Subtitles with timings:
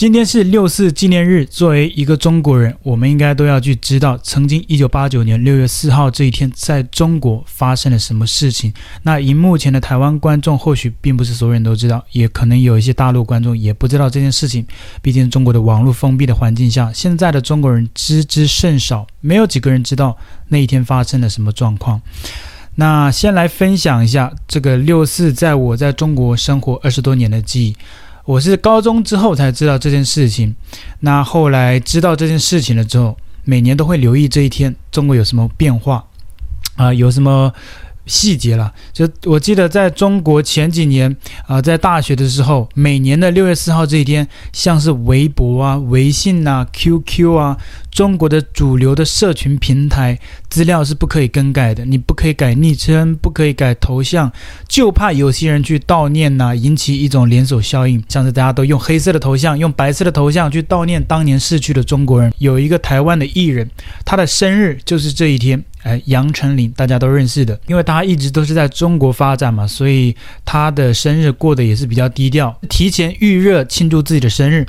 [0.00, 8.72] 今天是六四纪念日，作为一个中国人，我们应该都要去知道，曾经一九八九年六月四号这一天，在中国发生了什么事情。
[9.02, 14.66] 那荧幕前的台湾观众，或许并不是所有人都知道，也可能有一些大陆观众也不知道这件事情。
[15.02, 20.16] 毕竟中国的网络封闭的环境下，现在的中国人知之甚少，没有几个人知道
[20.48, 22.00] 那一天发生了什么状况。
[22.76, 27.76] 那先来分享一下这个六四，在我在中国生活二十多年的记忆。
[28.24, 30.54] 我是高中之后才知道这件事情，
[31.00, 36.04] 那后来知道这件事情了之后，每年都会留意这一天中国有什么变化，
[36.76, 37.52] 啊、有什么
[38.06, 38.72] 细节了。
[38.92, 47.56] 就我记得在中国前几年啊、在大学的时候，每年的六月四号这一天，像是微博啊、微信啊、QQ 啊。
[47.90, 50.18] 中国的主流的社群平台
[50.48, 54.30] 资料是不可以更改的，你不可以改昵称，不可以改头像，
[54.68, 62.32] 就怕有些人去悼念呐、引起一种连锁效应，像是大家都用黑色的头像，用白色的头像去悼念当年逝去的中国人。
[62.38, 63.68] 有一个台湾的艺人，
[64.04, 74.66] 他的生日就是这一天，哎，杨丞琳，大家都认识的，因为他一直都是在中国发展嘛，所以他的生日过得也是比较低调，提前预热庆祝自己的生日。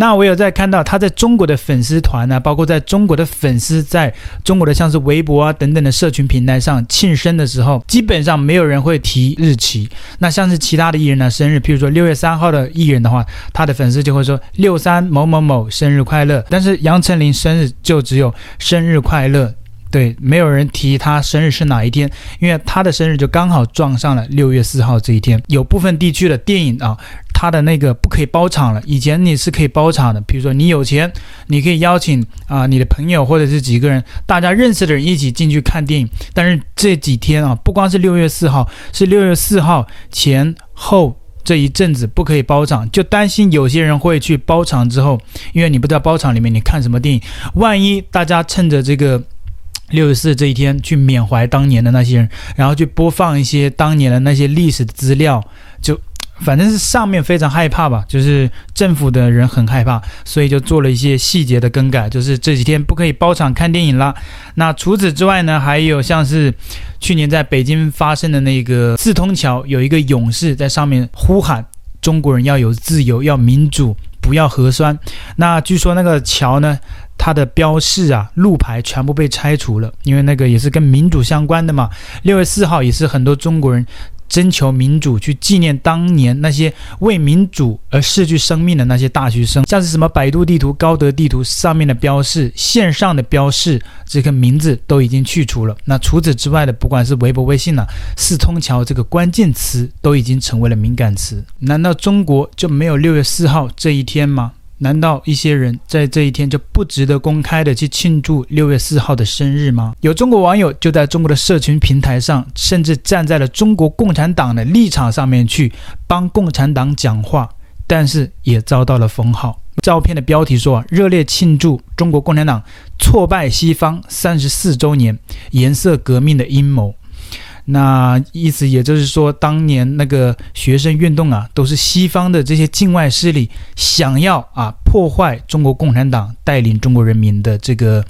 [0.00, 4.10] 那我有在看到他在中国的粉丝团啊，包括在中国的粉丝，在
[4.42, 9.86] 中国的像是微博啊等等的社群平台上庆生的时候，基本上没有人会提日期。
[10.20, 16.42] 那像是其他的艺人的生日，譬如说六月三号的艺人的话，他的粉丝就会说六三某某某生日快乐。
[16.48, 19.52] 但是杨丞琳生日就只有生日快乐，
[19.90, 25.42] 对，没有人提他生日是哪一天，因为他的生日就刚好撞上了六月四号这一天。
[25.48, 26.96] 有部分地区的电影啊。
[27.32, 31.10] 他的那个不可以包场了，以前你是可以包场的，比如说你有钱，
[31.46, 36.06] 你可以邀请啊、你的朋友或者是几个人，大家认识的人一起进去看电影。
[36.34, 45.18] 但是这几天啊，不光是六月四号，是六月四号前后这一阵子不可以包场，就担心有些人会去包场之后，
[45.54, 47.22] 因为你不知道包场里面你看什么电影，
[47.54, 49.22] 万一大家趁着这个
[49.90, 55.44] 六十四这一天去缅怀当年的那些人，然后去播放一些当年的那些历史资料，
[55.80, 56.00] 就。
[56.42, 64.14] 反正是上面非常害怕吧，就是政府的人很害怕，所以就做了一些细节的更改，就是这几天不可以包场看电影了。
[64.54, 66.50] 那除此之外呢，还有像是
[66.98, 71.62] 去年在北京发生的那个四通桥，有一个勇士在上面呼喊
[72.00, 74.98] 中国人要有自由，要民主，不要核酸。
[75.36, 76.78] 那据说那个桥呢，
[77.22, 81.90] 它的标示啊，路牌全部被拆除了，因为那个也是跟民主相关的嘛。
[82.22, 83.86] 六月四号也是很多中国人。
[84.30, 95.76] 征求民主，去纪念当年那些为民主而失去生命的那些大学生，像是什么百度地图、高德地图上面的标示、线上的标示，这个名字都已经去除了。
[95.84, 97.84] 那除此之外的，不管是微博、微信呐、
[98.16, 101.44] 四通桥这个关键词都已经成为了敏感词。
[101.58, 104.52] 难道中国就没有六月四号这一天吗？
[104.82, 109.94] 难道一些人在这一天就不值得公开的去庆祝六月四号的生日吗？
[110.00, 115.70] 有中国网友就在中国的社群平台上，甚至站在了中国共产党的立场上面去
[116.06, 117.48] 帮共产党讲话，
[117.86, 119.60] 但是也遭到了封号。
[119.82, 122.62] 照片的标题说：“热烈庆祝中国共产党
[122.98, 125.18] 挫败西方三十四周年，
[125.52, 126.94] 颜色革命的阴谋。”
[127.66, 138.04] 那意思也就是说，当年那个学生运动啊，都是西方的这些境外势力想要啊破坏中国共产党带领中国人民的这个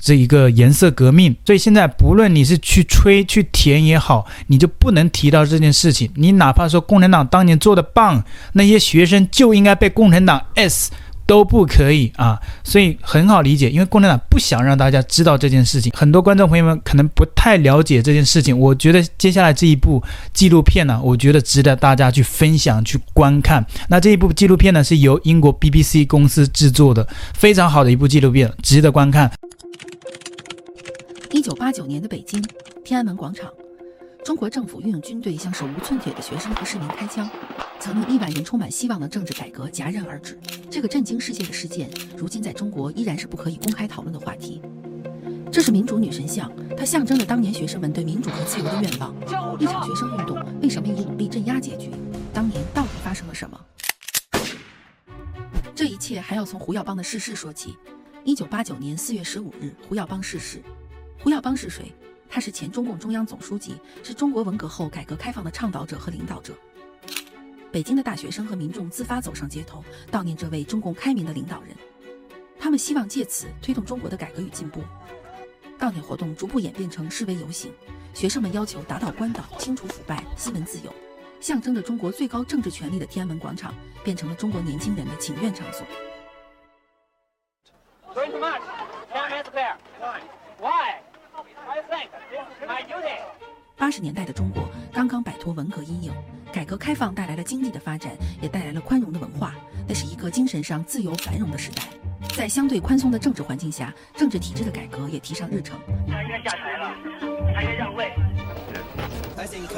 [0.00, 1.34] 这一个颜色革命。
[1.44, 6.10] 所以现在不论你是去吹去填也好，你就不能提到这件事情。
[6.14, 10.90] 你哪怕说共产党当年做的棒，那些学生就应该被共产党 S。
[11.26, 15.92] 都不可以啊，所以很好理解，因为共产党不想让大家知道这件事情。
[15.96, 20.02] 很多观众朋友们可能不太了解这件事情，我觉得接下来这一部
[20.32, 23.64] 纪录片呢，我觉得值得大家去分享、去观看。
[23.88, 29.30] 那这一部纪录片呢，是由英国 BBC 公司制作的，非常好的一部纪录片，值得观看。
[31.32, 32.42] 一九八九年的北京
[32.84, 33.46] 天安门广场。
[34.24, 37.28] 中国政府运用军队向手无寸铁的学生和市民开枪，
[37.78, 40.38] 曾令亿万人充满希望的政治改革戛然而止。
[40.70, 44.62] 这个震惊世界的事件，如今在中国依然是不可以公开讨论的话题。
[45.52, 49.14] 这是民主女神像，它象征着当年学生们对民主和自由的愿望。
[49.60, 51.90] 一场学生运动为什么以武力镇压结局？
[52.32, 53.60] 当年到底发生了什么？
[55.74, 57.76] 这一切还要从胡耀邦的逝世说起。
[58.24, 60.62] 一九八九年四月十五日，胡耀邦逝世。
[61.22, 61.92] 胡耀邦是谁？
[62.34, 66.52] 他是前中共中央总书记，是中国文革后改革开放的倡导者和领导者。
[67.70, 71.76] 北京的大学生和民众自发走上街头，悼念这位中共开明的领导人。
[72.58, 74.82] 他们希望借此推动中国的改革与进步。
[75.78, 77.72] 悼念活动逐步演变成示威游行，
[78.12, 80.92] 学生们要求打倒官党、清除腐败、新闻自由。
[81.38, 83.72] 象征着中国最高政治权力的天安门广场，
[84.02, 85.86] 变成了中国年轻人的请愿场所。
[93.76, 96.12] 八十年代的中国刚刚摆脱文革阴影，
[96.52, 99.54] 改革开放带来了经济的发展，也带来了宽容的文化，
[99.86, 101.82] 那是一个精神上自由繁荣的时代。
[102.34, 105.78] 在相对宽松的政治环境下，政治体制的改革也提上日程。
[106.08, 106.94] 他应该下台了，
[107.54, 108.12] 他应该让位。
[109.36, 109.68] I think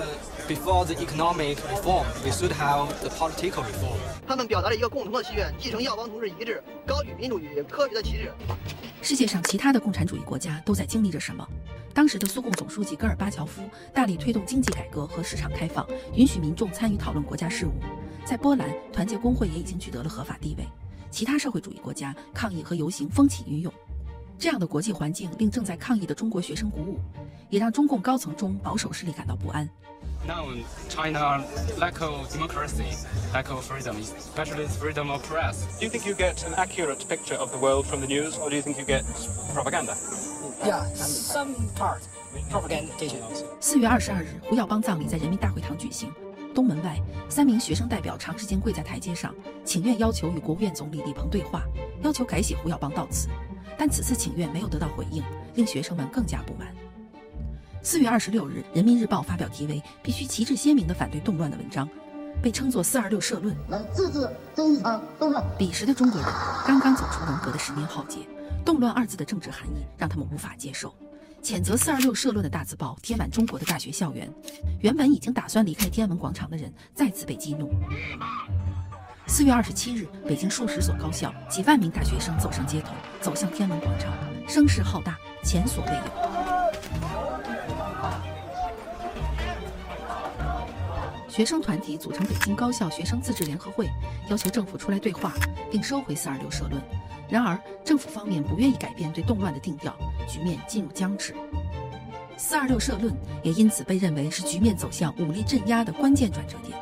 [0.46, 3.98] before the economic reform, we should have the political reform.
[4.26, 8.30] 他们表达了一个共同的心愿，继承耀邦同志遗志，高举民主与科学的旗帜。
[9.02, 11.46] 世界上其他的共产主义国家都在经历着什么？
[11.96, 13.62] 当时的苏共总书记戈尔巴乔夫
[13.94, 17.70] 大力推动经济改革和市场开放，允许民众参与讨论国家事务。
[18.22, 20.68] 在波兰，团结工会也已经取得了合法地位。
[21.10, 23.72] 其他社会主义国家抗议和游行风起云涌。
[24.38, 26.98] 这样的国际环境令正在抗议的中国学生鼓舞，
[27.48, 29.66] 也让中共高层中保守势力感到不安。
[30.26, 30.48] Now
[30.88, 31.44] China
[31.78, 32.96] lack of democracy,
[33.32, 35.66] lack of freedom, especially freedom of press.
[35.78, 38.50] Do you think you get an accurate picture of the world from the news, or
[38.50, 39.04] do you think you get
[39.54, 39.94] propaganda?
[40.64, 42.00] Yeah, some part
[42.50, 42.92] propaganda.
[43.60, 46.12] 四月二十二日，胡耀邦葬礼在人民大会堂举行。
[46.52, 49.32] 东门外，三名学生代表长时间跪在台阶上，
[49.64, 51.62] 请愿要求与国务院总理李鹏对话，
[52.02, 53.28] 要求改写胡耀邦悼词。
[53.78, 55.22] 但此次请愿没有得到回应，
[55.54, 56.74] 令学生们更加不满。
[57.86, 61.88] 四月二十六日，《人民日报》发表题为“必须旗帜鲜明地反对动乱”的文章，
[62.42, 63.54] 被称作“四二六社论”。
[63.70, 65.44] 来制止这一场动乱。
[65.56, 66.28] 彼时的中国人
[66.66, 68.18] 刚刚走出文革的十年浩劫
[68.66, 70.92] ，“动乱”二字的政治含义让他们无法接受。
[71.40, 74.28] 谴责“四二六”社论的大字报贴满中国的大学校园，
[74.80, 77.70] 原本已经打算离开天安门广场的人再次被激怒。
[79.28, 82.88] 四月二十七日，北京数十所高校几万名大学生走上街头，
[83.20, 84.12] 走向天安门广场，
[84.48, 86.25] 声势浩大，前所未有。
[91.36, 93.86] 学生团体组成北京高校学生自治联合会，
[94.30, 95.34] 要求政府出来对话，
[95.70, 96.80] 并收回“四二六”社论。
[97.28, 99.94] 然而，政府方面不愿意改变对动乱的定调，
[100.26, 101.34] 局面进入僵持。
[102.38, 106.74] “四二六”社论也因此被认为是局面走向武力镇压的关键转折点。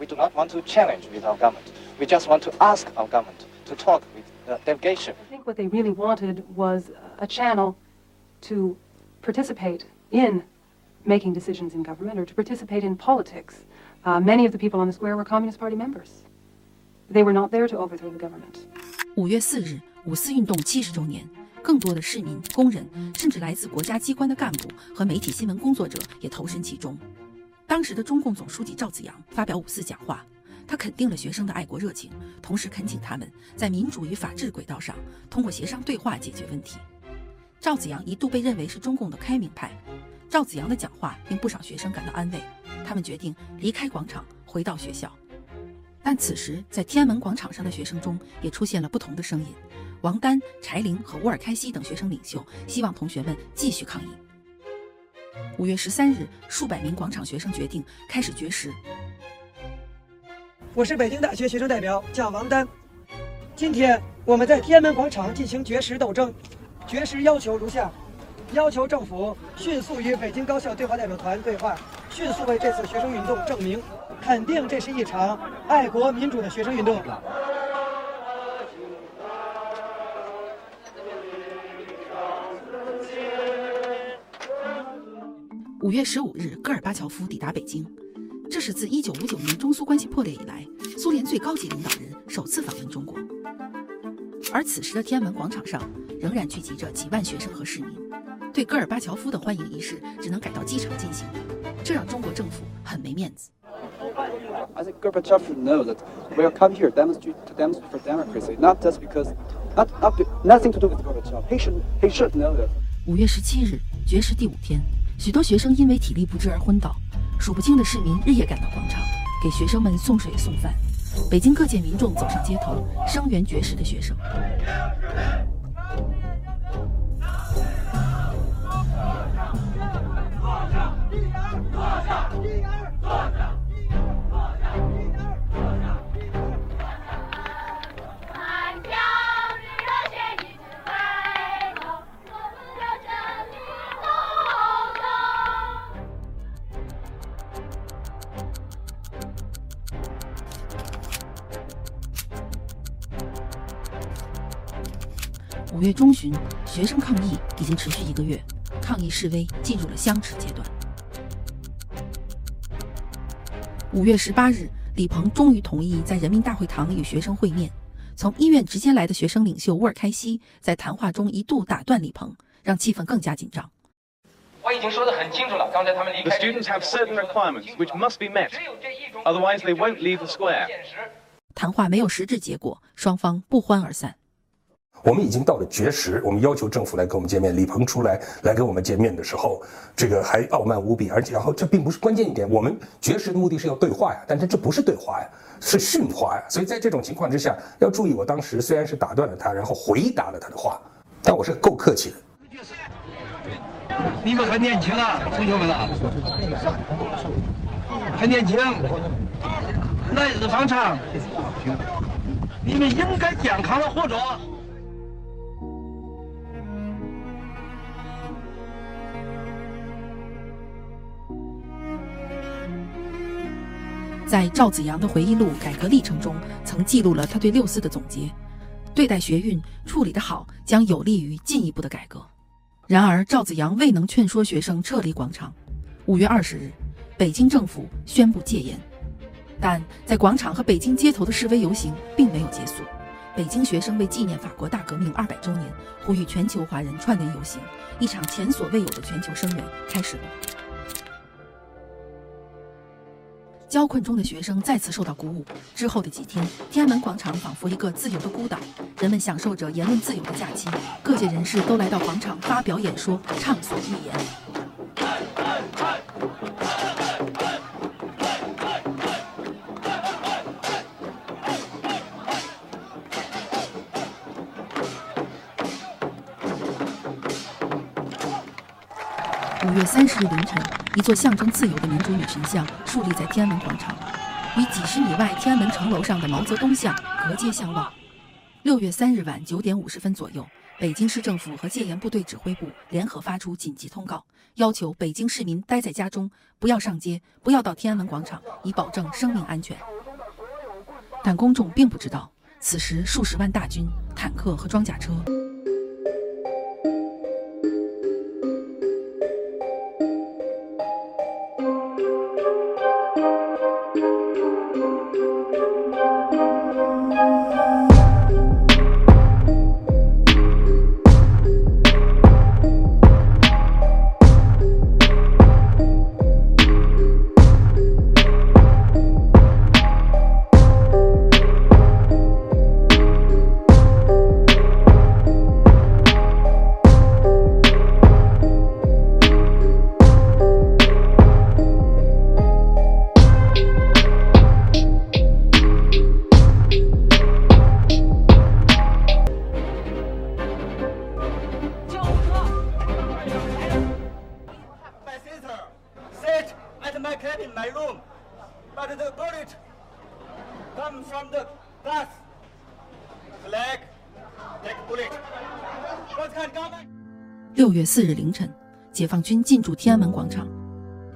[0.00, 1.68] We do not want to challenge with our government.
[2.00, 5.12] We just want to ask our government to talk with the delegation.
[5.30, 6.84] I think what they really wanted was
[7.18, 7.74] a channel
[8.48, 8.74] to
[9.20, 10.44] participate in
[11.06, 13.64] making decisions in government or to participate in politics.
[14.04, 16.24] Many of the people on the square were Communist Party members.
[17.10, 18.66] They were not there to overthrow the government.
[19.14, 21.28] 五月四日，五四运动七十周年，
[21.62, 22.86] 更多的市民、工人，
[23.16, 26.96] 甚至来自国家机关的干部和媒体新闻工作者也投身其中。
[27.66, 30.24] 当时的中共总书记赵紫阳发表五四讲话，
[30.66, 32.10] 他肯定了学生的爱国热情，
[32.42, 34.94] 同时恳请他们在民主与法治轨道上
[35.30, 36.78] 通过协商对话解决问题。
[37.58, 39.70] 赵紫阳一度被认为是中共的开明派。
[40.28, 42.40] 赵紫阳的讲话令不少学生感到安慰，
[42.86, 45.10] 他们决定离开广场，回到学校。
[46.02, 49.46] 但此时，在天安门广场上的学生中也出现了不同的声音。
[50.02, 54.08] 王丹、柴玲和乌尔开西等学生领袖希望同学们继续抗议。
[55.58, 58.72] 五月十三日，数百名广场学生决定开始绝食。
[60.74, 62.66] 我是北京大学学生代表，叫王丹。
[63.56, 66.32] 今天我们在天安门广场进行绝食斗争。
[66.86, 67.90] 绝食要求如下：
[68.52, 71.76] 要求政府迅速与北京高校对话代表团对话，
[72.10, 73.80] 迅速为这次学生运动证明。
[74.22, 75.38] 肯定这是一场
[75.68, 77.02] 爱国民主的学生运动。
[85.82, 87.86] 五月十五日，戈尔巴乔夫抵达北京，
[88.50, 90.66] 这是自一九五九年中苏关系破裂以来，
[90.96, 93.16] 苏联最高级领导人首次访问中国。
[94.52, 95.80] 而此时的天安门广场上，
[96.18, 98.05] 仍然聚集着几万学生和市民，
[98.56, 101.26] 对戈尔巴乔夫的欢迎仪式只能改到机场进行，
[101.84, 103.50] 这让中国政府很没面子。
[104.72, 105.98] I think Gorbachev should know that
[106.34, 109.34] we are come here demonstrate to demonstrate for democracy, not just because,
[109.76, 111.42] not, not nothing to do with Gorbachev.
[111.50, 112.70] He should he should know that.
[113.06, 114.80] 五月十七日，绝食第五天，
[115.18, 116.96] 许多学生因为体力不支而昏倒，
[117.38, 119.02] 数不清的市民日夜赶到广场，
[119.44, 120.72] 给学生们送水送饭。
[121.30, 124.16] 北京各界民众走上街头，声援绝食的学生。
[155.76, 156.32] 五月中旬，
[156.64, 158.42] 学生抗议已经持续一个月，
[158.80, 160.66] 抗议示威进入了相持阶段。
[163.92, 167.70] 五月十八日，李鹏终于同意在人民大会堂与学生会面，
[168.16, 173.70] 从医院直接来的学生领袖沃尔开西在谈话中一度打断李鹏，让气氛更加紧张。
[174.62, 176.38] 我已经说得很清楚了，刚才他们离开。
[176.38, 178.48] The students have certain requirements which must be met,
[179.26, 180.66] otherwise they won't leave the square.
[181.54, 184.16] 谈话没有实质结果，双方不欢而散。
[185.02, 187.56] 我们已经到了绝食，我们要求政府来跟我们见面。
[187.56, 189.62] 李鹏出来来跟我们见面的时候，
[189.94, 192.48] 这个还傲慢无比，而且然后这并不是关键一点。
[192.50, 195.28] 我们绝食的目的是要对话呀，但是这不是对话呀，
[195.60, 196.42] 是训话呀。
[196.48, 200.80] 所以在这种情况之下，要注意，我当时虽然是打断了他，然后回答了他的话，
[201.22, 202.16] 但我是够客气的。
[204.24, 205.88] 你们很年轻啊，同学们啊，
[208.18, 208.58] 很年轻，
[210.16, 210.98] 来日方长，
[212.64, 214.16] 你们应该健康的活着。
[224.26, 228.28] 在赵紫阳的回忆录《改革历程》中，曾记录了他对六四的总结：
[228.92, 232.20] 对待学运处理得好，将有利于进一步的改革。
[232.88, 235.54] 然而，赵紫阳未能劝说学生撤离广场。
[236.06, 236.72] 五月二十日，
[237.16, 238.76] 北京政府宣布戒严，
[239.60, 242.82] 但在广场和北京街头的示威游行并没有结束。
[243.36, 245.64] 北京学生为纪念法国大革命二百周年，
[246.04, 247.60] 呼吁全球华人串联游行，
[248.00, 250.22] 一场前所未有的全球声援开始了。
[253.76, 255.44] 交困中的学生再次受到鼓舞。
[255.74, 258.56] 之后的几天，天安门广场仿佛一个自由的孤岛，
[259.00, 260.66] 人们享受着言论自由的假期。
[261.02, 264.16] 各界人士都来到广场发表演说，畅所欲言。
[279.66, 280.62] 五月三十日凌晨，
[280.96, 283.94] 一座象征自由的民主女神像竖立在天安门广场，
[284.56, 287.92] 与几十米外天安门城楼上的毛泽东像隔街相望。
[288.62, 290.48] 六月三日晚九点五十分左右，
[290.78, 294.24] 北京市政府和戒严部队指挥部联合发出紧急通告，
[294.54, 299.76] 要求北京市民待在家中，不要上街，不要到天安门广场，以保证生命安全。
[301.22, 305.12] 但公众并不知道，此时数十万大军、坦克和装甲车。
[367.86, 368.52] 四日凌晨，
[368.92, 370.48] 解放军进驻天安门广场，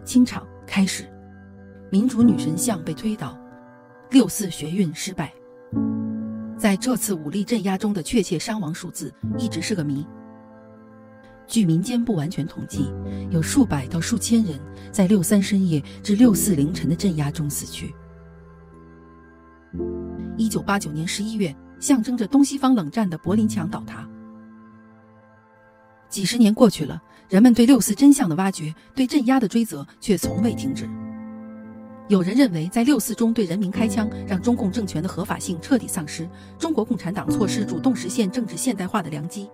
[0.05, 1.05] 清场开始，
[1.91, 3.37] 民主女神像被推倒，
[4.11, 5.33] 六四学运失败。
[6.57, 10.07] 在这次武力镇压中的确切伤亡数字一直是个谜。
[11.47, 12.93] 据民间不完全统计，
[13.31, 14.57] 有数百到数千人
[14.93, 17.93] 在六三深夜至六四凌晨的镇压中死去。
[20.37, 24.09] 一九八九年十一月，象征着东西方冷战的柏林墙倒塌。
[26.11, 30.91] 几十年过去了，人们对六四真相的挖掘，对镇压的追责却从未停止。
[32.09, 39.49] 有人认为，在六四中对人民开枪，让中共政权的合法性彻底丧失，中国共产党错失主动实现政治现代化的良机。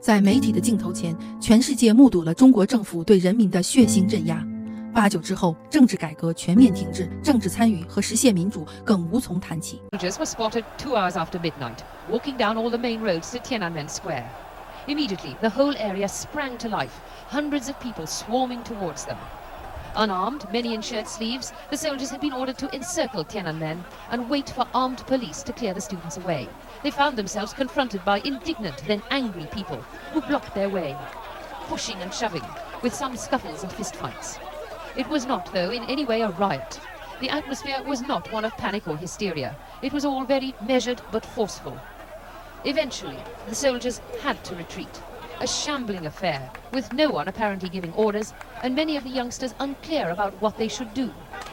[0.00, 4.44] 在媒体的镜头前，全世界目睹了中国政府对人民的血腥镇压。
[4.92, 9.80] 八九之后，政治改革全面停滞，政治参与和实现民主更无从谈起。
[14.88, 19.18] Immediately, the whole area sprang to life, hundreds of people swarming towards them.
[19.94, 24.50] Unarmed, many in shirt sleeves, the soldiers had been ordered to encircle Tiananmen and wait
[24.50, 26.48] for armed police to clear the students away.
[26.82, 30.96] They found themselves confronted by indignant, then angry people who blocked their way,
[31.68, 32.44] pushing and shoving,
[32.82, 34.38] with some scuffles and fistfights.
[34.96, 36.80] It was not, though, in any way a riot.
[37.20, 39.54] The atmosphere was not one of panic or hysteria.
[39.80, 41.78] It was all very measured but forceful.
[42.64, 45.02] Eventually, the soldiers had to retreat.
[45.40, 50.10] A shambling affair, with no one apparently giving orders, and many of the youngsters unclear
[50.10, 51.10] about what they should do.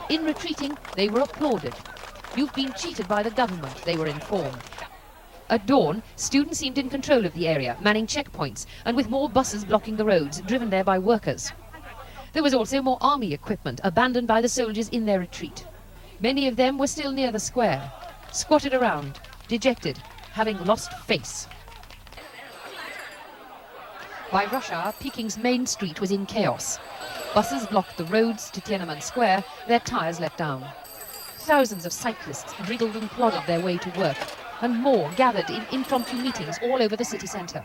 [0.10, 1.74] In retreating, they were applauded.
[2.36, 4.62] You've been cheated by the government, they were informed.
[5.50, 9.66] At dawn, students seemed in control of the area, manning checkpoints, and with more buses
[9.66, 11.52] blocking the roads, driven there by workers.
[12.34, 15.66] There was also more army equipment abandoned by the soldiers in their retreat.
[16.20, 17.92] Many of them were still near the square,
[18.32, 20.00] squatted around, dejected,
[20.32, 21.48] having lost face.
[24.32, 26.78] By rush hour, Peking's main street was in chaos.
[27.34, 30.66] Buses blocked the roads to Tiananmen Square, their tires let down.
[31.38, 34.18] Thousands of cyclists wriggled and plodded their way to work,
[34.62, 37.64] and more gathered in impromptu meetings all over the city centre.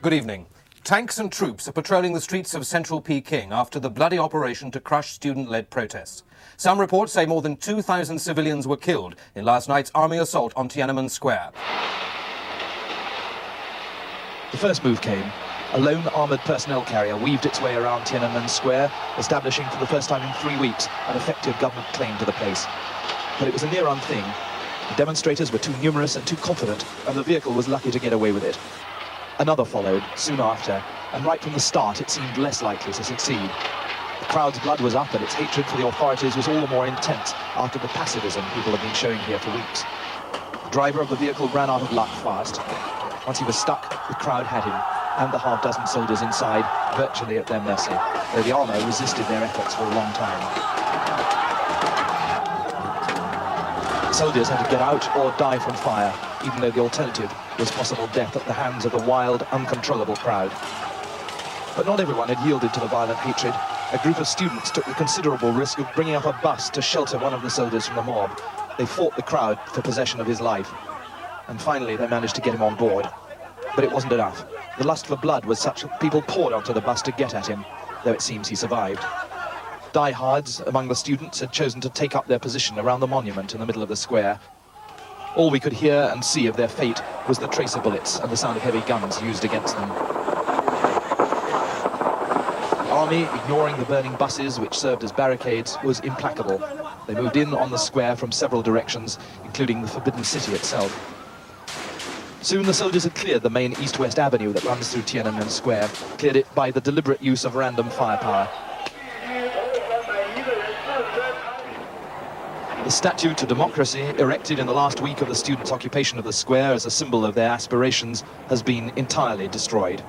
[0.00, 0.46] Good evening.
[0.84, 4.78] Tanks and troops are patrolling the streets of central Peking after the bloody operation to
[4.78, 6.24] crush student led protests.
[6.58, 10.68] Some reports say more than 2,000 civilians were killed in last night's army assault on
[10.68, 11.52] Tiananmen Square.
[14.52, 15.24] The first move came.
[15.72, 20.10] A lone armoured personnel carrier weaved its way around Tiananmen Square, establishing for the first
[20.10, 22.66] time in three weeks an effective government claim to the place.
[23.38, 24.24] But it was a near-run thing.
[24.90, 28.12] The demonstrators were too numerous and too confident, and the vehicle was lucky to get
[28.12, 28.58] away with it.
[29.40, 30.80] Another followed soon after,
[31.12, 33.50] and right from the start it seemed less likely to succeed.
[34.20, 36.86] The crowd's blood was up and its hatred for the authorities was all the more
[36.86, 39.82] intense after the pacifism people have been showing here for weeks.
[40.64, 42.60] The driver of the vehicle ran out of luck fast.
[43.26, 44.80] Once he was stuck, the crowd had him,
[45.18, 46.64] and the half-dozen soldiers inside,
[46.96, 47.94] virtually at their mercy,
[48.34, 50.83] though the armour resisted their efforts for a long time.
[54.14, 56.14] Soldiers had to get out or die from fire,
[56.46, 60.52] even though the alternative was possible death at the hands of the wild, uncontrollable crowd.
[61.76, 63.52] But not everyone had yielded to the violent hatred.
[63.92, 67.18] A group of students took the considerable risk of bringing up a bus to shelter
[67.18, 68.40] one of the soldiers from the mob.
[68.78, 70.72] They fought the crowd for possession of his life.
[71.48, 73.08] And finally, they managed to get him on board.
[73.74, 74.46] But it wasn't enough.
[74.78, 77.48] The lust for blood was such that people poured onto the bus to get at
[77.48, 77.64] him,
[78.04, 79.04] though it seems he survived.
[79.94, 83.60] Diehards among the students had chosen to take up their position around the monument in
[83.60, 84.40] the middle of the square,
[85.36, 88.36] all we could hear and see of their fate was the tracer bullets and the
[88.36, 89.88] sound of heavy guns used against them.
[92.78, 96.58] The army, ignoring the burning buses which served as barricades, was implacable.
[97.06, 100.92] They moved in on the square from several directions, including the Forbidden City itself.
[102.42, 105.86] Soon the soldiers had cleared the main east-west avenue that runs through Tiananmen Square,
[106.18, 108.48] cleared it by the deliberate use of random firepower.
[112.94, 116.72] Statue to democracy, erected in the last week of the students' occupation of the square
[116.72, 120.00] as a symbol of their aspirations, has been entirely destroyed.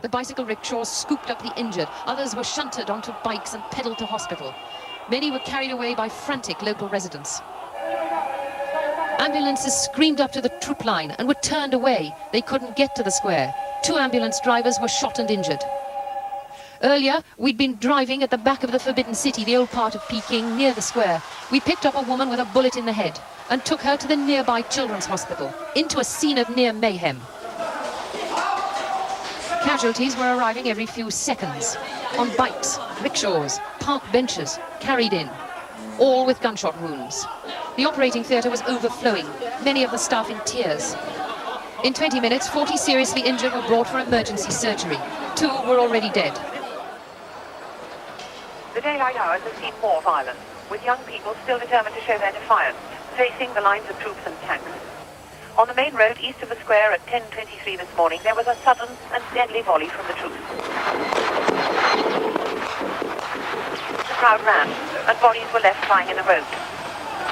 [0.00, 1.88] The bicycle rickshaws scooped up the injured.
[2.06, 4.54] Others were shunted onto bikes and pedaled to hospital.
[5.10, 7.42] Many were carried away by frantic local residents.
[9.18, 12.14] Ambulances screamed up to the troop line and were turned away.
[12.32, 13.54] They couldn't get to the square.
[13.84, 15.62] Two ambulance drivers were shot and injured.
[16.82, 20.08] Earlier, we'd been driving at the back of the Forbidden City, the old part of
[20.08, 21.22] Peking, near the square.
[21.52, 24.08] We picked up a woman with a bullet in the head and took her to
[24.08, 27.20] the nearby children's hospital, into a scene of near mayhem.
[29.62, 31.76] Casualties were arriving every few seconds,
[32.16, 35.28] on bikes, rickshaws, park benches, carried in,
[35.98, 37.26] all with gunshot wounds.
[37.76, 39.26] The operating theatre was overflowing,
[39.62, 40.96] many of the staff in tears.
[41.84, 44.98] In 20 minutes, 40 seriously injured were brought for emergency surgery.
[45.36, 46.38] Two were already dead.
[48.72, 50.38] The daylight hours have seen more violence,
[50.70, 52.78] with young people still determined to show their defiance,
[53.18, 54.70] facing the lines of troops and tanks.
[55.58, 58.54] On the main road east of the square at 10.23 this morning, there was a
[58.62, 60.38] sudden and deadly volley from the troops.
[64.06, 64.70] The crowd ran,
[65.10, 66.46] and bodies were left lying in the road.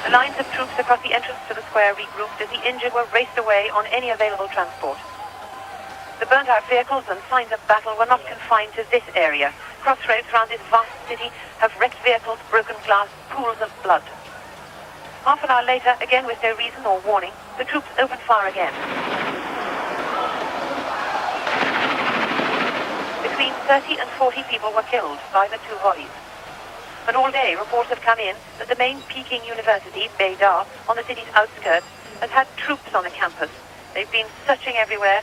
[0.05, 3.07] The lines of troops across the entrance to the square regrouped as the injured were
[3.15, 4.99] raced away on any available transport.
[6.19, 9.55] The burnt-out vehicles and signs of battle were not confined to this area.
[9.81, 14.03] Crossroads around this vast city have wrecked vehicles, broken glass, pools of blood.
[15.25, 18.73] Half an hour later, again with no reason or warning, the troops opened fire again.
[23.23, 26.11] Between 30 and 40 people were killed by the two volleys.
[27.07, 31.05] But all day, reports have come in that the main Peking University, Beida, on the
[31.05, 31.87] city's outskirts,
[32.21, 33.51] has had troops on the campus.
[33.95, 35.23] They've been searching everywhere